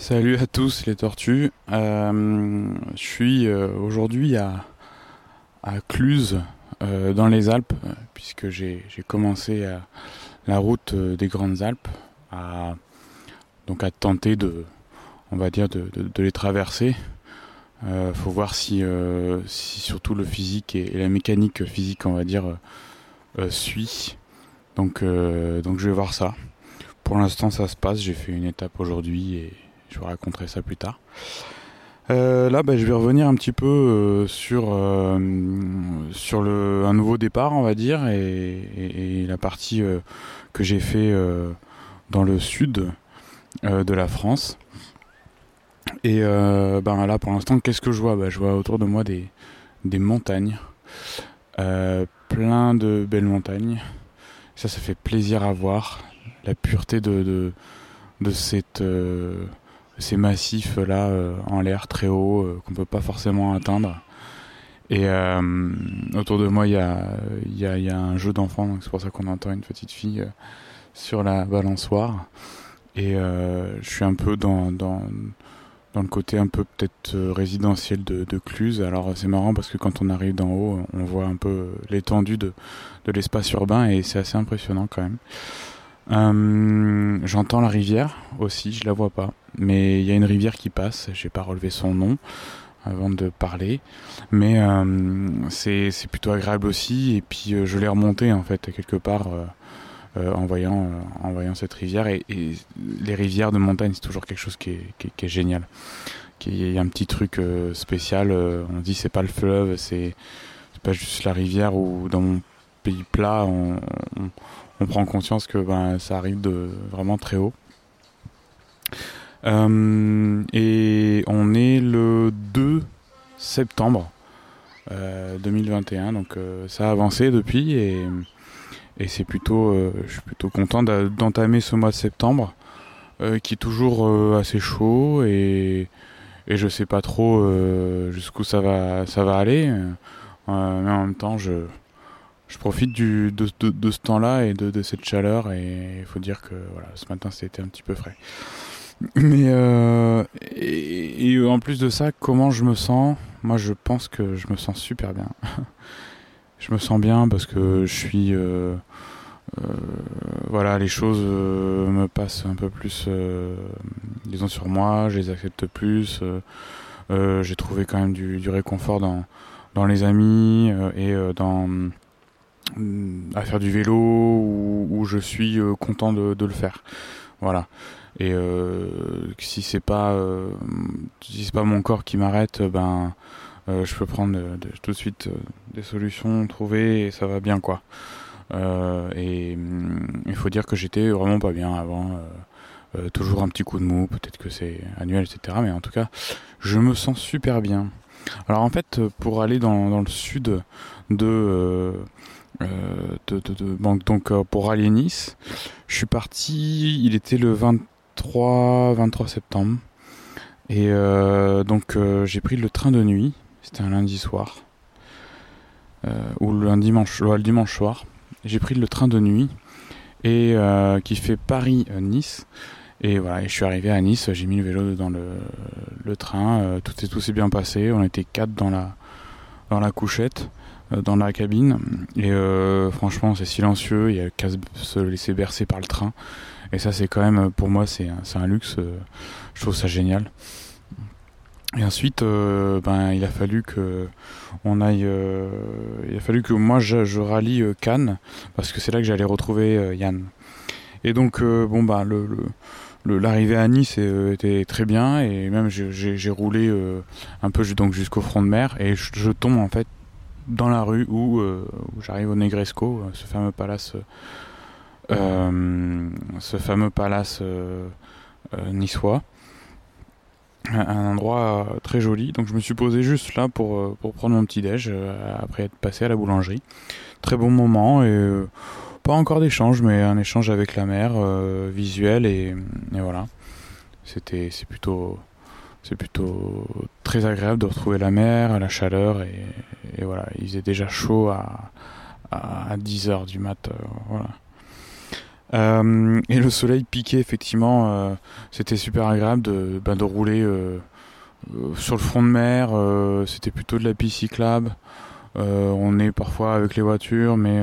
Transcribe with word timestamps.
Salut 0.00 0.38
à 0.38 0.46
tous 0.46 0.86
les 0.86 0.96
tortues. 0.96 1.52
Euh, 1.70 2.72
je 2.94 3.02
suis 3.02 3.46
euh, 3.46 3.68
aujourd'hui 3.74 4.34
à, 4.34 4.64
à 5.62 5.82
Cluse, 5.82 6.40
euh, 6.82 7.12
dans 7.12 7.28
les 7.28 7.50
Alpes, 7.50 7.74
puisque 8.14 8.48
j'ai 8.48 8.82
commencé 9.06 9.62
la 10.46 10.56
route 10.56 10.94
des 10.94 11.28
Grandes 11.28 11.60
Alpes, 11.60 11.86
à, 12.32 12.76
donc 13.66 13.84
à 13.84 13.90
tenter 13.90 14.36
de, 14.36 14.64
on 15.32 15.36
va 15.36 15.50
dire, 15.50 15.68
de, 15.68 15.90
les 16.16 16.32
traverser. 16.32 16.96
Il 17.86 18.14
faut 18.14 18.30
voir 18.30 18.54
si, 18.54 18.82
si, 19.44 19.80
surtout 19.80 20.14
le 20.14 20.24
physique 20.24 20.76
et, 20.76 20.96
la 20.96 21.10
mécanique 21.10 21.66
physique, 21.66 22.06
on 22.06 22.14
va 22.14 22.24
dire, 22.24 22.56
suit. 23.50 24.16
Donc, 24.76 25.04
donc 25.04 25.78
je 25.78 25.90
vais 25.90 25.94
voir 25.94 26.14
ça. 26.14 26.34
Pour 27.04 27.18
l'instant, 27.18 27.50
ça 27.50 27.68
se 27.68 27.76
passe. 27.76 27.98
J'ai 27.98 28.14
fait 28.14 28.32
une 28.32 28.44
étape 28.44 28.80
aujourd'hui 28.80 29.34
et 29.34 29.52
je 29.90 29.98
vous 29.98 30.06
raconterai 30.06 30.46
ça 30.46 30.62
plus 30.62 30.76
tard. 30.76 30.98
Euh, 32.10 32.50
là, 32.50 32.64
bah, 32.64 32.76
je 32.76 32.84
vais 32.84 32.92
revenir 32.92 33.28
un 33.28 33.34
petit 33.36 33.52
peu 33.52 33.66
euh, 33.66 34.26
sur, 34.26 34.72
euh, 34.72 35.18
sur 36.10 36.42
le, 36.42 36.84
un 36.84 36.92
nouveau 36.92 37.18
départ, 37.18 37.52
on 37.52 37.62
va 37.62 37.74
dire, 37.74 38.08
et, 38.08 39.26
la 39.28 39.38
partie 39.38 39.82
que 40.52 40.64
j'ai 40.64 40.80
fait 40.80 41.14
dans 42.10 42.24
le 42.24 42.40
sud 42.40 42.90
de 43.62 43.94
la 43.94 44.08
France. 44.08 44.58
Et 46.02 46.20
ben 46.20 47.06
là, 47.06 47.18
pour 47.18 47.32
l'instant, 47.32 47.60
qu'est-ce 47.60 47.80
que 47.80 47.92
je 47.92 48.00
vois? 48.00 48.16
Bah, 48.16 48.28
Je 48.28 48.38
vois 48.40 48.56
autour 48.56 48.80
de 48.80 48.84
moi 48.84 49.04
des, 49.04 49.28
des 49.84 50.00
montagnes, 50.00 50.58
plein 51.56 52.74
de 52.74 53.06
belles 53.08 53.24
montagnes. 53.24 53.80
Ça, 54.56 54.66
ça 54.66 54.80
fait 54.80 54.96
plaisir 54.96 55.44
à 55.44 55.52
voir. 55.52 56.00
La 56.44 56.54
pureté 56.54 57.00
de, 57.00 57.22
de, 57.22 57.52
de 58.20 58.30
cette 58.30 58.82
ces 60.00 60.16
massifs 60.16 60.76
là 60.76 61.06
euh, 61.08 61.36
en 61.46 61.60
l'air 61.60 61.88
très 61.88 62.08
haut 62.08 62.42
euh, 62.42 62.60
qu'on 62.64 62.74
peut 62.74 62.84
pas 62.84 63.00
forcément 63.00 63.54
atteindre. 63.54 64.00
Et 64.88 65.08
euh, 65.08 65.70
autour 66.14 66.38
de 66.38 66.48
moi, 66.48 66.66
il 66.66 66.72
y 66.72 66.76
a, 66.76 67.16
y, 67.46 67.90
a, 67.90 67.98
un 67.98 68.16
jeu 68.16 68.32
d'enfant, 68.32 68.66
donc 68.66 68.82
c'est 68.82 68.90
pour 68.90 69.00
ça 69.00 69.10
qu'on 69.10 69.28
entend 69.28 69.52
une 69.52 69.60
petite 69.60 69.92
fille 69.92 70.26
sur 70.94 71.22
la 71.22 71.44
balançoire. 71.44 72.26
Et 72.96 73.14
je 73.14 73.88
suis 73.88 74.04
un 74.04 74.14
peu 74.14 74.36
dans, 74.36 74.72
dans, 74.72 75.04
dans 75.94 76.02
le 76.02 76.08
côté 76.08 76.38
un 76.38 76.48
peu 76.48 76.64
peut-être 76.64 77.16
résidentiel 77.30 78.02
de, 78.02 78.24
de 78.24 78.38
Cluse. 78.38 78.82
Alors 78.82 79.12
c'est 79.14 79.28
marrant 79.28 79.54
parce 79.54 79.70
que 79.70 79.78
quand 79.78 80.02
on 80.02 80.10
arrive 80.10 80.34
d'en 80.34 80.50
haut, 80.50 80.80
on 80.92 81.04
voit 81.04 81.26
un 81.26 81.36
peu 81.36 81.68
l'étendue 81.88 82.36
de, 82.36 82.52
de 83.04 83.12
l'espace 83.12 83.52
urbain 83.52 83.88
et 83.88 84.02
c'est 84.02 84.18
assez 84.18 84.36
impressionnant 84.36 84.88
quand 84.90 85.02
même. 85.02 85.18
Euh, 86.10 87.18
j'entends 87.24 87.60
la 87.60 87.68
rivière 87.68 88.16
aussi, 88.38 88.72
je 88.72 88.84
la 88.84 88.92
vois 88.92 89.10
pas. 89.10 89.32
Mais 89.58 90.00
il 90.00 90.06
y 90.06 90.12
a 90.12 90.14
une 90.14 90.24
rivière 90.24 90.54
qui 90.54 90.70
passe, 90.70 91.10
j'ai 91.12 91.28
pas 91.28 91.42
relevé 91.42 91.70
son 91.70 91.94
nom 91.94 92.18
avant 92.84 93.10
de 93.10 93.28
parler. 93.30 93.80
Mais 94.30 94.60
euh, 94.60 95.48
c'est 95.50 95.90
plutôt 96.10 96.32
agréable 96.32 96.66
aussi. 96.66 97.16
Et 97.16 97.22
puis 97.22 97.54
euh, 97.54 97.66
je 97.66 97.78
l'ai 97.78 97.88
remonté 97.88 98.32
en 98.32 98.42
fait 98.42 98.72
quelque 98.72 98.96
part 98.96 99.28
en, 100.16 100.46
voyant, 100.46 100.90
en 101.22 101.32
voyant 101.32 101.54
cette 101.54 101.74
rivière. 101.74 102.06
Et, 102.06 102.24
les 103.00 103.14
rivières 103.14 103.52
de 103.52 103.58
montagne, 103.58 103.92
c'est 103.94 104.00
toujours 104.00 104.26
quelque 104.26 104.38
chose 104.38 104.56
qui 104.56 104.70
est, 104.70 104.94
qui 105.16 105.26
est, 105.26 105.28
génial. 105.28 105.66
Il 106.46 106.72
y 106.72 106.78
a 106.78 106.80
un 106.80 106.88
petit 106.88 107.06
truc 107.06 107.40
spécial. 107.74 108.32
on 108.32 108.80
dit 108.80 108.94
c'est 108.94 109.10
pas 109.10 109.22
le 109.22 109.28
fleuve, 109.28 109.76
c'est 109.76 110.14
pas 110.82 110.92
juste 110.92 111.24
la 111.24 111.34
rivière 111.34 111.74
ou 111.74 112.08
dans 112.08 112.22
mon 112.22 112.40
pays 112.82 113.04
plat, 113.12 113.44
on 113.44 113.78
prend 114.86 115.04
conscience 115.04 115.46
que 115.46 115.58
ben, 115.58 115.98
ça 115.98 116.18
arrive 116.18 116.40
de 116.40 116.70
vraiment 116.90 117.18
très 117.18 117.36
haut. 117.36 117.52
Euh, 119.44 120.42
et 120.52 121.24
on 121.26 121.54
est 121.54 121.80
le 121.80 122.30
2 122.52 122.82
septembre 123.38 124.10
2021, 124.90 126.08
euh, 126.08 126.12
donc 126.12 126.36
euh, 126.36 126.68
ça 126.68 126.88
a 126.88 126.90
avancé 126.90 127.30
depuis 127.30 127.72
et, 127.72 128.04
et 128.98 129.08
c'est 129.08 129.24
plutôt, 129.24 129.74
je 130.06 130.12
suis 130.12 130.20
plutôt 130.22 130.50
content 130.50 130.82
d'entamer 130.82 131.60
ce 131.60 131.76
mois 131.76 131.90
de 131.90 131.94
septembre 131.94 132.54
qui 133.42 133.54
est 133.54 133.58
toujours 133.58 134.36
assez 134.36 134.58
chaud 134.58 135.22
et, 135.24 135.88
et 136.48 136.56
je 136.56 136.68
sais 136.68 136.86
pas 136.86 137.02
trop 137.02 137.46
jusqu'où 138.10 138.44
ça 138.44 138.60
va, 138.60 139.06
ça 139.06 139.24
va 139.24 139.36
aller, 139.36 139.72
mais 140.48 140.52
en 140.52 141.06
même 141.06 141.14
temps 141.14 141.38
je, 141.38 141.64
je 142.50 142.58
profite 142.58 142.92
du, 142.92 143.30
de, 143.32 143.48
de, 143.60 143.90
ce 143.90 143.98
temps-là 144.00 144.44
et 144.44 144.54
de, 144.54 144.70
de, 144.70 144.82
cette 144.82 145.04
chaleur 145.04 145.52
et 145.52 146.00
il 146.00 146.04
faut 146.04 146.18
dire 146.18 146.42
que 146.42 146.54
voilà, 146.72 146.88
ce 146.96 147.06
matin 147.08 147.30
c'était 147.30 147.62
un 147.62 147.68
petit 147.68 147.84
peu 147.84 147.94
frais. 147.94 148.16
Mais 149.14 149.44
euh, 149.46 150.24
et, 150.50 151.32
et, 151.32 151.46
en 151.46 151.60
plus 151.60 151.78
de 151.78 151.88
ça, 151.88 152.10
comment 152.12 152.50
je 152.50 152.64
me 152.64 152.74
sens? 152.74 153.16
Moi, 153.42 153.56
je 153.56 153.72
pense 153.72 154.08
que 154.08 154.34
je 154.34 154.48
me 154.50 154.56
sens 154.56 154.76
super 154.76 155.14
bien. 155.14 155.28
je 156.58 156.72
me 156.72 156.78
sens 156.78 157.00
bien 157.00 157.26
parce 157.28 157.46
que 157.46 157.86
je 157.86 157.94
suis 157.94 158.34
euh, 158.34 158.74
euh, 159.58 159.74
voilà, 160.48 160.78
les 160.78 160.88
choses 160.88 161.20
euh, 161.22 161.88
me 161.88 162.08
passent 162.08 162.44
un 162.46 162.56
peu 162.56 162.68
plus, 162.68 163.06
euh, 163.08 163.54
disons 164.26 164.48
sur 164.48 164.68
moi, 164.68 165.08
je 165.08 165.18
les 165.18 165.30
accepte 165.30 165.66
plus. 165.66 166.20
J'ai 167.08 167.56
trouvé 167.56 167.86
quand 167.86 167.98
même 167.98 168.12
du, 168.12 168.38
du 168.38 168.50
réconfort 168.50 169.00
dans 169.00 169.24
dans 169.74 169.86
les 169.86 170.02
amis 170.02 170.72
et 170.96 171.14
dans 171.34 171.68
euh, 171.68 171.90
à 173.34 173.42
faire 173.42 173.58
du 173.58 173.70
vélo 173.70 173.94
où, 173.94 175.04
je 175.04 175.18
suis 175.18 175.58
euh, 175.58 175.74
content 175.74 176.12
de, 176.12 176.44
le 176.44 176.52
faire. 176.52 176.82
Voilà. 177.40 177.66
Et 178.18 178.32
euh, 178.32 179.32
si 179.38 179.62
c'est 179.62 179.80
pas 179.80 180.18
si 181.22 181.44
c'est 181.44 181.54
pas 181.54 181.64
mon 181.64 181.80
corps 181.80 182.04
qui 182.04 182.16
m'arrête, 182.16 182.62
ben 182.62 183.14
je 183.68 183.94
peux 183.94 184.04
prendre 184.04 184.36
tout 184.82 184.90
de 184.90 184.96
suite 184.96 185.28
des 185.74 185.82
solutions, 185.82 186.46
trouver 186.48 187.06
et 187.06 187.10
ça 187.12 187.28
va 187.28 187.38
bien 187.38 187.60
quoi. 187.60 187.82
et 188.52 189.56
mm, 189.56 190.22
il 190.26 190.34
faut 190.34 190.50
dire 190.50 190.66
que 190.66 190.74
j'étais 190.74 191.08
vraiment 191.10 191.38
pas 191.38 191.52
bien 191.52 191.72
avant. 191.72 192.20
toujours 193.12 193.42
un 193.44 193.48
petit 193.48 193.62
coup 193.62 193.78
de 193.78 193.84
mou, 193.84 194.08
peut-être 194.08 194.38
que 194.38 194.50
c'est 194.50 194.80
annuel, 194.98 195.24
etc. 195.24 195.58
Mais 195.62 195.70
en 195.70 195.80
tout 195.80 195.92
cas, 195.92 196.08
je 196.58 196.78
me 196.80 196.94
sens 196.94 197.16
super 197.16 197.62
bien. 197.62 197.90
Alors 198.48 198.62
en 198.62 198.70
fait, 198.70 199.00
pour 199.20 199.40
aller 199.40 199.60
dans 199.60 200.00
le 200.00 200.10
sud 200.10 200.62
de 201.10 201.94
euh, 202.62 203.16
donc 204.04 204.30
euh, 204.30 204.44
pour 204.44 204.68
rallier 204.68 204.90
Nice, 204.90 205.36
je 205.86 205.96
suis 205.96 206.06
parti, 206.06 207.02
il 207.04 207.14
était 207.14 207.38
le 207.38 207.52
23, 207.52 208.94
23 208.94 209.28
septembre. 209.28 209.78
Et 210.68 210.88
euh, 210.90 211.64
donc 211.64 211.98
j'ai 212.24 212.40
pris 212.40 212.56
le 212.56 212.70
train 212.70 212.90
de 212.90 213.02
nuit, 213.02 213.32
c'était 213.62 213.82
un 213.82 213.90
lundi 213.90 214.18
soir, 214.18 214.56
ou 216.40 216.52
le 216.52 216.76
dimanche, 216.76 217.20
le 217.20 217.38
dimanche 217.38 217.76
soir. 217.76 218.04
J'ai 218.44 218.58
pris 218.58 218.74
le 218.74 218.86
train 218.86 219.08
de 219.08 219.18
nuit 219.18 219.48
et 220.22 220.54
qui 221.04 221.16
fait 221.16 221.36
Paris-Nice. 221.36 222.46
Et 223.02 223.18
voilà, 223.18 223.42
et 223.42 223.48
je 223.48 223.52
suis 223.52 223.64
arrivé 223.64 223.90
à 223.90 224.00
Nice, 224.00 224.30
j'ai 224.32 224.46
mis 224.46 224.56
le 224.56 224.62
vélo 224.62 224.94
dans 224.94 225.08
le, 225.08 226.16
train, 226.16 226.78
tout 226.84 226.92
est 227.02 227.08
tout 227.08 227.20
s'est 227.20 227.32
bien 227.32 227.48
passé, 227.48 227.90
on 227.90 228.02
était 228.02 228.24
quatre 228.24 228.52
dans 228.54 228.70
la 228.70 228.94
dans 229.70 229.80
la 229.80 229.90
couchette. 229.90 230.50
Euh, 230.92 231.02
dans 231.02 231.16
la 231.16 231.32
cabine. 231.32 231.78
Et 232.16 232.30
euh, 232.32 232.90
franchement 232.90 233.34
c'est 233.34 233.44
silencieux, 233.44 234.10
il 234.10 234.16
y 234.16 234.20
a 234.20 234.30
qu'à 234.30 234.48
se 234.74 234.98
laisser 234.98 235.32
bercer 235.34 235.66
par 235.66 235.78
le 235.78 235.86
train. 235.86 236.12
Et 236.72 236.78
ça 236.78 236.92
c'est 236.92 237.08
quand 237.08 237.20
même 237.20 237.50
pour 237.50 237.68
moi 237.68 237.86
c'est 237.86 238.08
un, 238.34 238.46
luxe, 238.46 238.76
euh, 238.78 238.96
je 239.54 239.62
trouve 239.62 239.74
ça 239.74 239.86
génial. 239.86 240.30
Et 241.78 241.84
ensuite, 241.84 242.24
ben, 242.24 243.12
il 243.12 243.22
a 243.22 243.28
fallu 243.28 243.62
que 243.62 244.08
on 244.64 244.80
aille, 244.80 245.06
il 246.08 246.16
a 246.16 246.20
fallu 246.20 246.42
que 246.42 246.52
moi 246.52 246.80
je, 246.80 247.20
rallie 247.20 247.62
Cannes 247.80 248.18
parce 248.56 248.72
que 248.72 248.80
c'est 248.80 248.90
là 248.90 248.98
que 248.98 249.04
j'allais 249.04 249.22
retrouver 249.22 249.96
Yann. 249.96 250.24
Et 251.04 251.12
donc 251.12 251.40
bon 251.40 251.84
bah 251.84 252.02
le 252.02 252.26
l'arrivée 253.06 253.54
à 253.54 253.68
Nice 253.68 253.98
était 253.98 254.64
très 254.64 254.84
bien. 254.84 255.20
Et 255.20 255.48
même 255.48 255.68
j'ai 255.68 256.30
roulé 256.30 256.74
un 257.40 257.50
peu 257.52 257.64
donc 257.76 257.92
jusqu'au 257.92 258.20
front 258.20 258.42
de 258.42 258.48
mer. 258.48 258.74
Et 258.80 258.96
je, 258.96 259.30
tombe 259.30 259.56
en 259.56 259.68
fait 259.68 259.86
dans 260.50 260.68
la 260.68 260.82
rue 260.82 261.06
où, 261.08 261.40
euh, 261.40 261.64
où 261.96 262.02
j'arrive 262.02 262.30
au 262.30 262.34
Negresco, 262.34 263.02
euh, 263.04 263.10
ce 263.12 263.24
fameux 263.24 263.52
palace, 263.52 263.94
euh, 265.10 266.10
ce 266.38 266.56
fameux 266.58 266.90
palace 266.90 267.42
niçois. 268.72 269.22
Un, 270.70 271.12
endroit 271.12 271.78
très 271.82 272.02
joli, 272.02 272.32
donc 272.32 272.46
je 272.46 272.52
me 272.52 272.60
suis 272.60 272.74
posé 272.74 273.02
juste 273.02 273.34
là 273.34 273.48
pour, 273.48 273.96
pour 273.96 274.12
prendre 274.12 274.36
mon 274.36 274.44
petit 274.44 274.60
déj 274.60 274.92
après 275.38 275.64
être 275.64 275.74
passé 275.76 276.04
à 276.04 276.08
la 276.08 276.16
boulangerie. 276.16 276.62
Très 277.22 277.36
bon 277.36 277.50
moment 277.50 278.04
et 278.04 278.44
pas 279.02 279.14
encore 279.14 279.40
d'échange, 279.40 279.80
mais 279.80 280.02
un 280.02 280.18
échange 280.18 280.50
avec 280.50 280.76
la 280.76 280.84
mer, 280.84 281.12
visuel 281.70 282.26
et, 282.26 282.54
et 282.94 283.00
voilà. 283.00 283.26
C'était 284.04 284.50
c'est 284.50 284.68
plutôt 284.68 285.18
c'est 285.82 285.96
plutôt 285.96 286.66
très 287.04 287.26
agréable 287.26 287.58
de 287.58 287.66
retrouver 287.66 287.98
la 287.98 288.10
mer, 288.10 288.58
la 288.58 288.68
chaleur 288.68 289.22
et, 289.22 290.04
voilà, 290.04 290.26
il 290.38 290.46
faisait 290.46 290.62
déjà 290.62 290.88
chaud 290.88 291.28
à, 291.28 291.70
à 292.30 292.76
10h 292.76 293.26
du 293.26 293.38
mat. 293.38 293.68
Euh, 293.68 293.72
voilà. 295.52 295.82
et 296.28 296.38
le 296.38 296.50
soleil 296.50 296.84
piquait 296.84 297.18
effectivement. 297.18 298.16
C'était 298.50 298.76
super 298.76 299.06
agréable 299.06 299.42
de, 299.42 299.80
ben, 299.84 299.96
de 299.96 300.04
rouler 300.04 300.46
sur 301.76 301.96
le 301.96 302.00
front 302.00 302.22
de 302.22 302.28
mer. 302.28 302.70
C'était 303.26 303.50
plutôt 303.50 303.78
de 303.78 303.84
la 303.84 303.94
piste 303.94 304.26
on 305.34 305.98
est 305.98 306.12
parfois 306.12 306.54
avec 306.54 306.76
les 306.76 306.82
voitures, 306.82 307.36
mais 307.36 307.60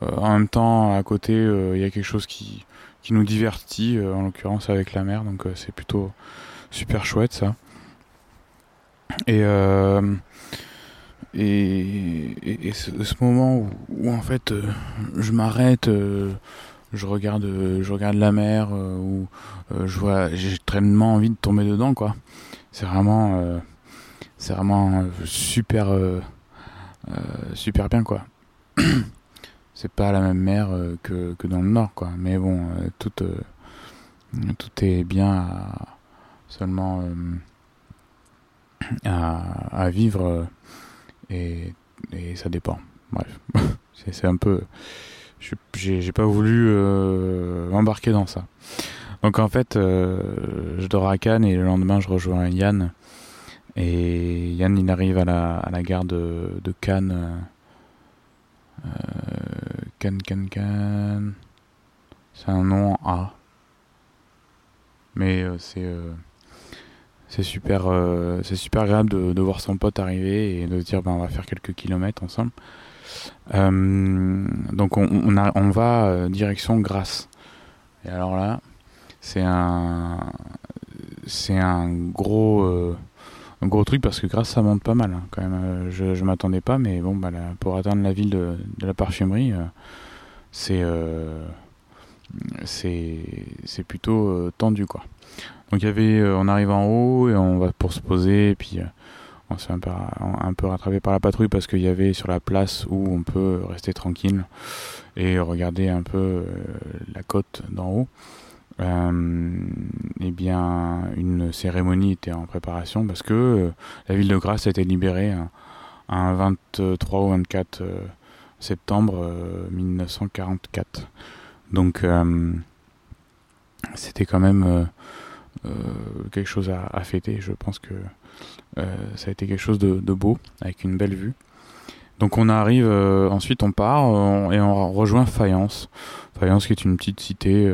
en 0.00 0.32
même 0.32 0.48
temps 0.48 0.96
à 0.96 1.02
côté 1.02 1.32
il 1.32 1.80
y 1.80 1.84
a 1.84 1.90
quelque 1.90 2.04
chose 2.04 2.26
qui 2.26 2.64
qui 3.02 3.14
nous 3.14 3.24
divertit, 3.24 3.98
en 3.98 4.22
l'occurrence 4.22 4.68
avec 4.68 4.92
la 4.92 5.04
mer. 5.04 5.24
Donc 5.24 5.44
c'est 5.54 5.72
plutôt 5.72 6.12
super 6.70 7.04
chouette 7.04 7.32
ça. 7.32 7.54
Et, 9.26 9.40
euh, 9.42 10.00
ce, 11.34 13.24
moment 13.24 13.68
où, 13.88 14.10
en 14.10 14.20
fait 14.20 14.52
euh, 14.52 14.62
je 15.16 15.32
m'arrête, 15.32 15.88
euh, 15.88 16.32
je 16.92 17.06
regarde, 17.06 17.44
je 17.82 17.92
regarde 17.92 18.16
la 18.16 18.32
mer, 18.32 18.70
où 18.72 19.26
je 19.70 19.98
vois, 19.98 20.34
j'ai 20.34 20.58
tellement 20.58 21.14
envie 21.14 21.30
de 21.30 21.36
tomber 21.36 21.64
dedans 21.64 21.94
quoi. 21.94 22.16
C'est 22.72 22.86
vraiment, 22.86 23.60
c'est 24.38 24.54
vraiment 24.54 25.04
super, 25.24 25.88
super 27.52 27.88
bien 27.90 28.02
quoi. 28.02 28.24
c'est 29.74 29.92
pas 29.92 30.12
la 30.12 30.20
même 30.20 30.38
mer 30.38 30.68
que, 31.02 31.34
dans 31.44 31.60
le 31.60 31.68
nord 31.68 31.90
quoi, 31.94 32.08
mais 32.16 32.38
bon, 32.38 32.68
tout, 32.98 33.10
tout 33.10 34.84
est 34.84 35.04
bien 35.04 35.46
seulement 36.48 37.04
à, 39.04 39.90
vivre 39.90 40.24
euh, 40.24 40.44
et, 41.30 41.74
et, 42.12 42.36
ça 42.36 42.48
dépend. 42.48 42.78
Bref, 43.12 43.38
c'est 43.94 44.26
un 44.26 44.36
peu. 44.36 44.62
J'ai 45.74 46.12
pas 46.12 46.24
voulu 46.24 46.68
euh, 46.68 47.68
m'embarquer 47.70 48.12
dans 48.12 48.26
ça. 48.26 48.46
Donc 49.22 49.38
en 49.38 49.48
fait, 49.48 49.76
euh, 49.76 50.76
je 50.78 50.86
dors 50.86 51.08
à 51.08 51.18
Cannes 51.18 51.44
et 51.44 51.56
le 51.56 51.64
lendemain 51.64 52.00
je 52.00 52.08
rejoins 52.08 52.48
Yann. 52.48 52.92
Et 53.76 54.50
Yann 54.52 54.76
il 54.76 54.90
arrive 54.90 55.18
à 55.18 55.24
la, 55.24 55.58
à 55.58 55.70
la 55.70 55.82
gare 55.82 56.04
de, 56.04 56.60
de 56.62 56.74
Cannes. 56.80 57.46
Euh, 58.84 58.88
Cannes, 59.98 60.22
Cannes, 60.22 60.48
Cannes. 60.48 61.34
C'est 62.34 62.50
un 62.50 62.64
nom 62.64 62.96
A. 63.04 63.34
Mais 65.14 65.44
c'est 65.58 65.84
c'est 67.28 67.42
super, 67.42 67.82
euh, 67.86 68.42
super 68.42 68.82
agréable 68.82 69.10
de, 69.34 69.40
voir 69.42 69.60
son 69.60 69.76
pote 69.76 69.98
arriver 69.98 70.60
et 70.60 70.66
de 70.66 70.80
se 70.80 70.84
dire 70.84 71.02
ben, 71.02 71.12
on 71.12 71.18
va 71.18 71.28
faire 71.28 71.46
quelques 71.46 71.74
kilomètres 71.74 72.22
ensemble. 72.22 72.50
Euh, 73.54 74.46
donc 74.72 74.96
on, 74.96 75.36
a, 75.36 75.52
on 75.54 75.70
va 75.70 76.06
euh, 76.06 76.28
direction 76.28 76.78
Grasse. 76.80 77.28
Et 78.04 78.08
alors 78.08 78.36
là, 78.36 78.60
c'est 79.20 79.42
un, 79.42 80.32
c'est 81.26 81.58
un 81.58 81.90
gros, 81.90 82.96
gros 83.62 83.84
truc 83.84 84.00
parce 84.00 84.20
que 84.20 84.26
Grasse 84.26 84.48
ça 84.48 84.62
monte 84.62 84.82
pas 84.82 84.94
mal 84.94 85.12
hein, 85.12 85.22
quand 85.30 85.42
même. 85.42 85.90
Je, 85.90 86.14
je 86.14 86.24
m'attendais 86.24 86.62
pas, 86.62 86.78
mais 86.78 87.00
bon, 87.00 87.14
bah, 87.14 87.30
là, 87.30 87.54
pour 87.60 87.76
atteindre 87.76 88.02
la 88.02 88.12
ville 88.12 88.30
de, 88.30 88.56
de 88.78 88.86
la 88.86 88.94
parfumerie, 88.94 89.52
c'est, 90.50 90.82
c'est, 92.64 93.18
c'est 93.64 93.84
plutôt 93.84 94.50
tendu 94.56 94.86
quoi. 94.86 95.04
Donc 95.70 95.82
il 95.82 95.86
y 95.86 95.88
avait, 95.88 96.18
euh, 96.18 96.36
on 96.36 96.48
arrive 96.48 96.70
en 96.70 96.86
haut 96.86 97.28
et 97.28 97.34
on 97.34 97.58
va 97.58 97.72
pour 97.72 97.92
se 97.92 98.00
poser 98.00 98.50
et 98.50 98.54
puis 98.54 98.80
euh, 98.80 98.84
on 99.50 99.58
s'est 99.58 99.72
un 99.72 99.78
peu, 100.54 100.66
rattrapé 100.66 101.00
par 101.00 101.12
la 101.12 101.20
patrouille 101.20 101.48
parce 101.48 101.66
qu'il 101.66 101.80
y 101.80 101.88
avait 101.88 102.12
sur 102.12 102.28
la 102.28 102.40
place 102.40 102.86
où 102.88 103.08
on 103.10 103.22
peut 103.22 103.62
rester 103.66 103.94
tranquille 103.94 104.44
et 105.16 105.38
regarder 105.38 105.88
un 105.88 106.02
peu 106.02 106.18
euh, 106.18 106.44
la 107.14 107.22
côte 107.22 107.62
d'en 107.70 107.88
haut. 107.88 108.08
Euh, 108.80 109.50
eh 110.20 110.30
bien, 110.30 111.10
une 111.16 111.52
cérémonie 111.52 112.12
était 112.12 112.32
en 112.32 112.46
préparation 112.46 113.06
parce 113.06 113.22
que 113.22 113.72
la 114.08 114.14
ville 114.14 114.28
de 114.28 114.36
Grasse 114.36 114.66
a 114.66 114.70
été 114.70 114.84
libérée 114.84 115.32
un, 115.32 115.50
un 116.08 116.34
23 116.34 117.20
ou 117.22 117.30
24 117.30 117.82
septembre 118.60 119.32
1944. 119.72 121.08
Donc, 121.72 122.06
c'était 123.94 124.26
quand 124.26 124.38
même 124.38 124.86
quelque 126.32 126.46
chose 126.46 126.70
à, 126.70 127.00
fêter. 127.00 127.38
Je 127.40 127.52
pense 127.52 127.78
que 127.78 127.94
euh, 128.78 128.96
ça 129.16 129.28
a 129.28 129.30
été 129.32 129.46
quelque 129.46 129.60
chose 129.60 129.78
de, 129.78 130.12
beau, 130.12 130.38
avec 130.60 130.84
une 130.84 130.96
belle 130.96 131.14
vue. 131.14 131.34
Donc 132.18 132.36
on 132.36 132.48
arrive, 132.48 132.86
euh, 132.86 133.28
ensuite 133.30 133.62
on 133.62 133.70
part 133.72 134.52
et 134.52 134.60
on 134.60 134.92
rejoint 134.92 135.26
Fayence. 135.26 135.88
Fayence 136.38 136.66
qui 136.66 136.72
est 136.72 136.84
une 136.84 136.96
petite 136.96 137.20
cité 137.20 137.72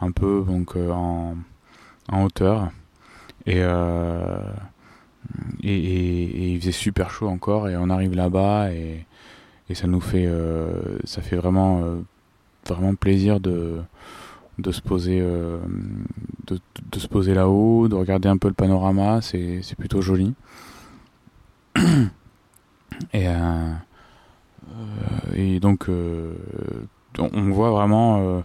un 0.00 0.10
peu 0.10 0.44
donc 0.46 0.76
en, 0.76 1.36
en, 2.10 2.22
hauteur. 2.24 2.70
Et, 3.46 3.60
et, 5.62 6.52
il 6.52 6.60
faisait 6.60 6.72
super 6.72 7.10
chaud 7.10 7.28
encore 7.28 7.68
et 7.68 7.76
on 7.76 7.90
arrive 7.90 8.14
là-bas 8.14 8.72
et 8.72 9.06
ça 9.74 9.86
nous 9.86 10.00
fait 10.00 10.28
ça 11.04 11.22
fait 11.22 11.36
vraiment 11.36 11.82
vraiment 12.66 12.94
plaisir 12.94 13.40
de 13.40 13.80
de 14.58 14.72
se 14.72 14.80
poser 14.80 15.20
euh, 15.20 15.58
de, 16.46 16.58
de, 16.90 16.98
se 16.98 17.08
poser 17.08 17.34
là-haut, 17.34 17.88
de 17.88 17.94
regarder 17.94 18.28
un 18.28 18.36
peu 18.36 18.48
le 18.48 18.54
panorama, 18.54 19.20
c'est 19.22 19.62
plutôt 19.78 20.02
joli. 20.02 20.34
et, 21.76 23.28
euh, 23.28 23.72
euh, 24.68 25.34
et 25.34 25.60
donc 25.60 25.88
on 27.18 27.50
voit 27.50 27.70
vraiment 27.70 28.42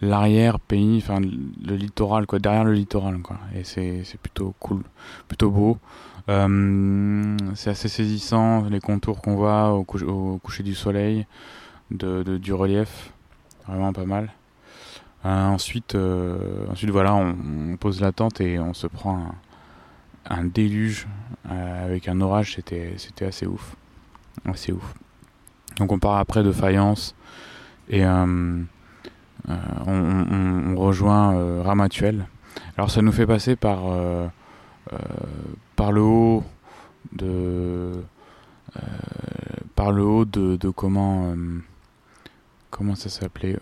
l'arrière 0.00 0.58
pays, 0.60 0.98
enfin 0.98 1.20
le 1.20 1.76
littoral 1.76 2.26
quoi, 2.26 2.38
derrière 2.38 2.64
le 2.64 2.72
littoral 2.72 3.20
quoi. 3.20 3.38
Et 3.54 3.64
c'est 3.64 4.18
plutôt 4.20 4.54
cool, 4.58 4.82
plutôt 5.28 5.50
beau. 5.50 5.78
c'est 6.26 7.70
assez 7.70 7.88
saisissant 7.88 8.64
les 8.68 8.80
contours 8.80 9.22
qu'on 9.22 9.36
voit 9.36 9.72
au, 9.72 9.84
coucher 9.84 10.64
du 10.64 10.74
soleil, 10.74 11.26
de, 11.92 12.36
du 12.38 12.52
relief, 12.52 13.12
vraiment 13.68 13.92
pas 13.92 14.06
mal. 14.06 14.32
Euh, 15.24 15.46
ensuite, 15.48 15.94
euh, 15.94 16.66
ensuite 16.70 16.90
voilà, 16.90 17.14
on, 17.14 17.76
pose 17.78 18.00
la 18.00 18.12
tente 18.12 18.40
et 18.40 18.58
on 18.58 18.74
se 18.74 18.86
prend 18.86 19.34
un, 20.28 20.44
déluge 20.44 21.08
euh, 21.50 21.84
avec 21.84 22.08
un 22.08 22.20
orage. 22.20 22.54
C'était, 22.54 22.94
c'était 22.96 23.24
assez 23.24 23.46
ouf, 23.46 23.74
assez 24.44 24.72
ouf. 24.72 24.94
Donc 25.78 25.92
on 25.92 25.98
part 25.98 26.18
après 26.18 26.42
de 26.42 26.52
Fayence 26.52 27.14
et 27.88 28.06
on, 28.06 28.66
rejoint 30.76 31.62
Ramatuel. 31.62 32.26
Alors 32.76 32.90
ça 32.90 33.02
nous 33.02 33.12
fait 33.12 33.26
passer 33.26 33.56
par 33.56 33.80
par 35.74 35.92
le 35.92 36.02
haut 36.02 36.44
de 37.12 37.92
par 39.74 39.90
le 39.90 40.02
haut 40.02 40.24
de 40.24 40.70
comment 40.70 41.34
comment 42.70 42.94
ça 42.94 43.08
s'appelait 43.08 43.58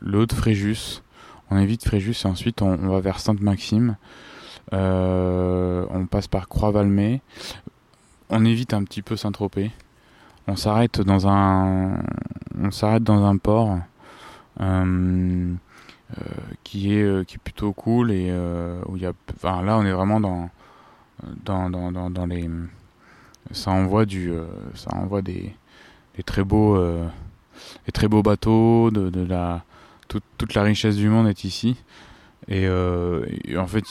le 0.00 0.20
haut 0.20 0.26
de 0.26 0.32
Fréjus. 0.32 1.02
On 1.50 1.58
évite 1.58 1.84
Fréjus 1.84 2.24
et 2.24 2.28
ensuite 2.28 2.62
on, 2.62 2.76
va 2.76 3.00
vers 3.00 3.18
Sainte-Maxime. 3.18 3.96
Euh, 4.72 5.84
on 5.90 6.06
passe 6.06 6.28
par 6.28 6.48
Croix-Valmé. 6.48 7.20
On 8.30 8.44
évite 8.44 8.74
un 8.74 8.84
petit 8.84 9.02
peu 9.02 9.16
Saint-Tropez. 9.16 9.70
On 10.46 10.56
s'arrête 10.56 11.00
dans 11.00 11.28
un, 11.28 12.02
on 12.60 12.70
s'arrête 12.70 13.02
dans 13.02 13.24
un 13.24 13.36
port 13.36 13.78
euh, 14.60 15.54
euh, 16.18 16.24
qui 16.64 16.92
est 16.92 17.26
qui 17.26 17.36
est 17.36 17.42
plutôt 17.42 17.72
cool 17.72 18.10
et 18.10 18.32
où 18.86 18.96
il 18.96 19.02
y 19.02 19.06
a, 19.06 19.12
enfin, 19.34 19.62
là 19.62 19.76
on 19.78 19.84
est 19.84 19.92
vraiment 19.92 20.20
dans 20.20 20.50
dans, 21.44 21.68
dans, 21.68 21.92
dans, 21.92 22.10
dans 22.10 22.26
les, 22.26 22.48
ça 23.50 23.70
envoie 23.70 24.06
du, 24.06 24.32
ça 24.74 24.94
envoie 24.94 25.20
des, 25.20 25.54
des 26.16 26.22
très 26.22 26.42
beaux, 26.42 26.82
des 27.86 27.92
très 27.92 28.08
beaux 28.08 28.22
bateaux, 28.22 28.90
de, 28.90 29.10
de 29.10 29.24
la 29.24 29.62
toute, 30.36 30.54
la 30.54 30.62
richesse 30.62 30.96
du 30.96 31.08
monde 31.08 31.28
est 31.28 31.44
ici. 31.44 31.76
Euh, 32.50 33.24
et, 33.44 33.56
en 33.56 33.66
fait, 33.66 33.84